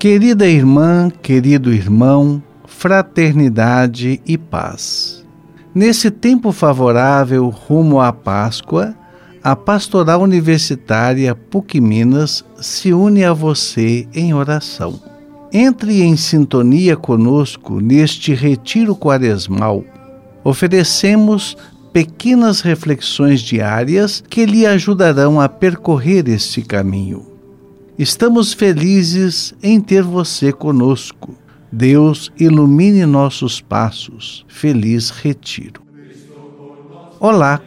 Querida 0.00 0.48
irmã, 0.48 1.10
querido 1.10 1.70
irmão, 1.70 2.42
fraternidade 2.64 4.18
e 4.26 4.38
paz. 4.38 5.22
Nesse 5.74 6.10
tempo 6.10 6.52
favorável 6.52 7.50
rumo 7.50 8.00
à 8.00 8.10
Páscoa, 8.10 8.94
a 9.44 9.54
Pastoral 9.54 10.22
Universitária 10.22 11.34
PUC 11.34 11.82
Minas 11.82 12.42
se 12.58 12.94
une 12.94 13.26
a 13.26 13.34
você 13.34 14.08
em 14.14 14.32
oração. 14.32 14.98
Entre 15.52 16.00
em 16.00 16.16
sintonia 16.16 16.96
conosco 16.96 17.78
neste 17.78 18.32
retiro 18.32 18.96
quaresmal. 18.96 19.84
Oferecemos 20.42 21.58
pequenas 21.92 22.62
reflexões 22.62 23.42
diárias 23.42 24.24
que 24.30 24.46
lhe 24.46 24.64
ajudarão 24.64 25.38
a 25.38 25.46
percorrer 25.46 26.26
este 26.26 26.62
caminho. 26.62 27.29
Estamos 27.98 28.52
felizes 28.52 29.54
em 29.62 29.80
ter 29.80 30.02
você 30.02 30.52
conosco. 30.52 31.34
Deus 31.70 32.32
ilumine 32.38 33.04
nossos 33.04 33.60
passos. 33.60 34.44
Feliz 34.48 35.10
retiro. 35.10 35.82
Olá, 37.18 37.60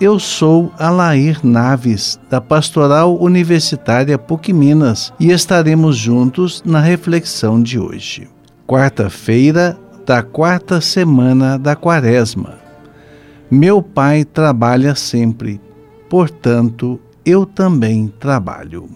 eu 0.00 0.18
sou 0.18 0.72
Alair 0.78 1.38
Naves, 1.42 2.20
da 2.28 2.40
Pastoral 2.40 3.16
Universitária 3.18 4.18
PUC 4.18 4.52
Minas, 4.52 5.12
e 5.18 5.30
estaremos 5.30 5.96
juntos 5.96 6.62
na 6.66 6.80
reflexão 6.80 7.62
de 7.62 7.78
hoje. 7.78 8.28
Quarta-feira 8.66 9.78
da 10.04 10.22
quarta 10.22 10.80
semana 10.80 11.58
da 11.58 11.74
Quaresma. 11.74 12.58
Meu 13.50 13.80
pai 13.82 14.24
trabalha 14.24 14.94
sempre, 14.94 15.60
portanto, 16.08 17.00
eu 17.24 17.46
também 17.46 18.12
trabalho. 18.18 18.88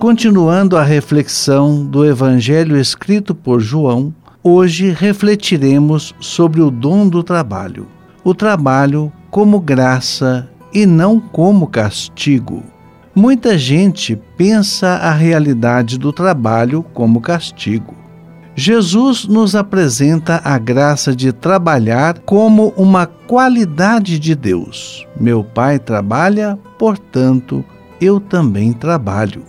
Continuando 0.00 0.78
a 0.78 0.82
reflexão 0.82 1.84
do 1.84 2.06
Evangelho 2.06 2.78
escrito 2.78 3.34
por 3.34 3.60
João, 3.60 4.14
hoje 4.42 4.90
refletiremos 4.90 6.14
sobre 6.18 6.62
o 6.62 6.70
dom 6.70 7.06
do 7.06 7.22
trabalho. 7.22 7.86
O 8.24 8.34
trabalho 8.34 9.12
como 9.30 9.60
graça 9.60 10.48
e 10.72 10.86
não 10.86 11.20
como 11.20 11.66
castigo. 11.66 12.62
Muita 13.14 13.58
gente 13.58 14.18
pensa 14.36 14.88
a 14.88 15.12
realidade 15.12 15.98
do 15.98 16.12
trabalho 16.12 16.82
como 16.94 17.20
castigo. 17.20 17.99
Jesus 18.62 19.26
nos 19.26 19.54
apresenta 19.54 20.38
a 20.44 20.58
graça 20.58 21.16
de 21.16 21.32
trabalhar 21.32 22.18
como 22.18 22.74
uma 22.76 23.06
qualidade 23.06 24.18
de 24.18 24.34
Deus. 24.34 25.06
Meu 25.18 25.42
Pai 25.42 25.78
trabalha, 25.78 26.58
portanto, 26.78 27.64
eu 27.98 28.20
também 28.20 28.74
trabalho. 28.74 29.44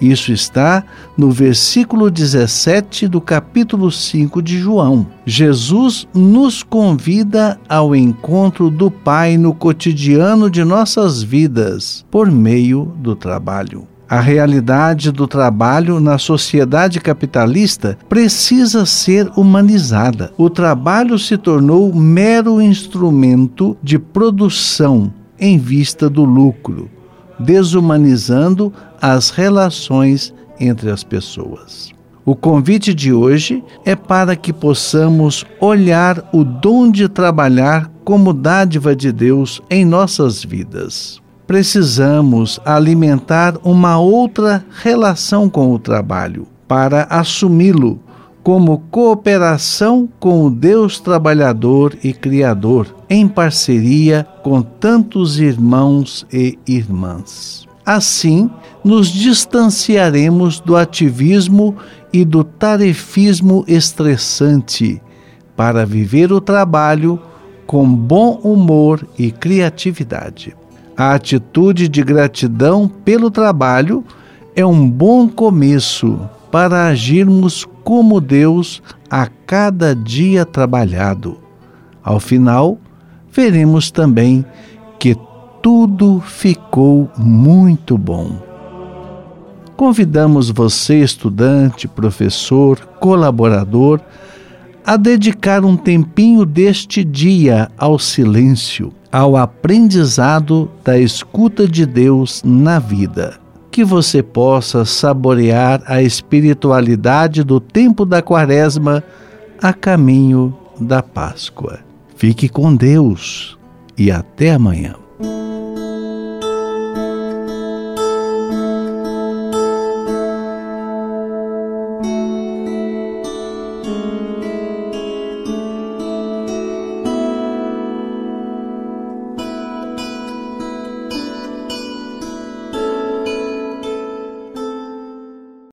Isso 0.00 0.30
está 0.30 0.84
no 1.16 1.32
versículo 1.32 2.08
17 2.08 3.08
do 3.08 3.20
capítulo 3.20 3.90
5 3.90 4.40
de 4.42 4.58
João. 4.58 5.04
Jesus 5.26 6.06
nos 6.14 6.62
convida 6.62 7.58
ao 7.68 7.96
encontro 7.96 8.70
do 8.70 8.92
Pai 8.92 9.36
no 9.36 9.52
cotidiano 9.52 10.48
de 10.48 10.62
nossas 10.62 11.20
vidas, 11.20 12.06
por 12.08 12.30
meio 12.30 12.92
do 12.98 13.16
trabalho. 13.16 13.88
A 14.08 14.20
realidade 14.20 15.12
do 15.12 15.26
trabalho 15.26 16.00
na 16.00 16.16
sociedade 16.16 16.98
capitalista 17.00 17.98
precisa 18.08 18.86
ser 18.86 19.30
humanizada. 19.36 20.32
O 20.38 20.48
trabalho 20.48 21.18
se 21.18 21.36
tornou 21.36 21.94
mero 21.94 22.60
instrumento 22.60 23.76
de 23.82 23.98
produção 23.98 25.12
em 25.38 25.58
vista 25.58 26.08
do 26.08 26.24
lucro 26.24 26.90
desumanizando 27.38 28.72
as 29.00 29.30
relações 29.30 30.34
entre 30.58 30.90
as 30.90 31.04
pessoas. 31.04 31.90
O 32.24 32.34
convite 32.34 32.92
de 32.92 33.12
hoje 33.12 33.64
é 33.84 33.96
para 33.96 34.36
que 34.36 34.52
possamos 34.52 35.46
olhar 35.60 36.28
o 36.32 36.44
dom 36.44 36.90
de 36.90 37.08
trabalhar 37.08 37.90
como 38.04 38.34
dádiva 38.34 38.94
de 38.94 39.12
Deus 39.12 39.62
em 39.70 39.84
nossas 39.84 40.44
vidas. 40.44 41.22
Precisamos 41.48 42.60
alimentar 42.62 43.56
uma 43.64 43.98
outra 43.98 44.62
relação 44.82 45.48
com 45.48 45.72
o 45.72 45.78
trabalho 45.78 46.46
para 46.68 47.04
assumi-lo 47.04 47.98
como 48.42 48.80
cooperação 48.90 50.06
com 50.20 50.44
o 50.44 50.50
Deus 50.50 51.00
trabalhador 51.00 51.96
e 52.04 52.12
criador, 52.12 52.94
em 53.08 53.26
parceria 53.26 54.28
com 54.42 54.60
tantos 54.60 55.38
irmãos 55.38 56.26
e 56.30 56.58
irmãs. 56.68 57.66
Assim, 57.82 58.50
nos 58.84 59.08
distanciaremos 59.08 60.60
do 60.60 60.76
ativismo 60.76 61.74
e 62.12 62.26
do 62.26 62.44
tarefismo 62.44 63.64
estressante 63.66 65.00
para 65.56 65.86
viver 65.86 66.30
o 66.30 66.42
trabalho 66.42 67.18
com 67.66 67.90
bom 67.90 68.38
humor 68.44 69.08
e 69.18 69.30
criatividade. 69.30 70.54
A 70.98 71.14
atitude 71.14 71.88
de 71.88 72.02
gratidão 72.02 72.88
pelo 72.88 73.30
trabalho 73.30 74.02
é 74.56 74.66
um 74.66 74.90
bom 74.90 75.28
começo 75.28 76.18
para 76.50 76.86
agirmos 76.88 77.64
como 77.84 78.20
Deus 78.20 78.82
a 79.08 79.28
cada 79.46 79.94
dia 79.94 80.44
trabalhado. 80.44 81.38
Ao 82.02 82.18
final, 82.18 82.80
veremos 83.30 83.92
também 83.92 84.44
que 84.98 85.16
tudo 85.62 86.20
ficou 86.20 87.08
muito 87.16 87.96
bom. 87.96 88.42
Convidamos 89.76 90.50
você, 90.50 90.98
estudante, 90.98 91.86
professor, 91.86 92.80
colaborador, 92.98 94.00
a 94.84 94.96
dedicar 94.96 95.64
um 95.64 95.76
tempinho 95.76 96.44
deste 96.44 97.04
dia 97.04 97.70
ao 97.78 98.00
silêncio, 98.00 98.92
ao 99.10 99.36
aprendizado 99.36 100.70
da 100.84 100.98
escuta 100.98 101.66
de 101.66 101.86
Deus 101.86 102.42
na 102.44 102.78
vida 102.78 103.38
que 103.78 103.84
você 103.84 104.24
possa 104.24 104.84
saborear 104.84 105.80
a 105.86 106.02
espiritualidade 106.02 107.44
do 107.44 107.60
tempo 107.60 108.04
da 108.04 108.20
Quaresma 108.20 109.04
a 109.62 109.72
caminho 109.72 110.52
da 110.80 111.00
Páscoa. 111.00 111.78
Fique 112.16 112.48
com 112.48 112.74
Deus 112.74 113.56
e 113.96 114.10
até 114.10 114.50
amanhã. 114.50 114.96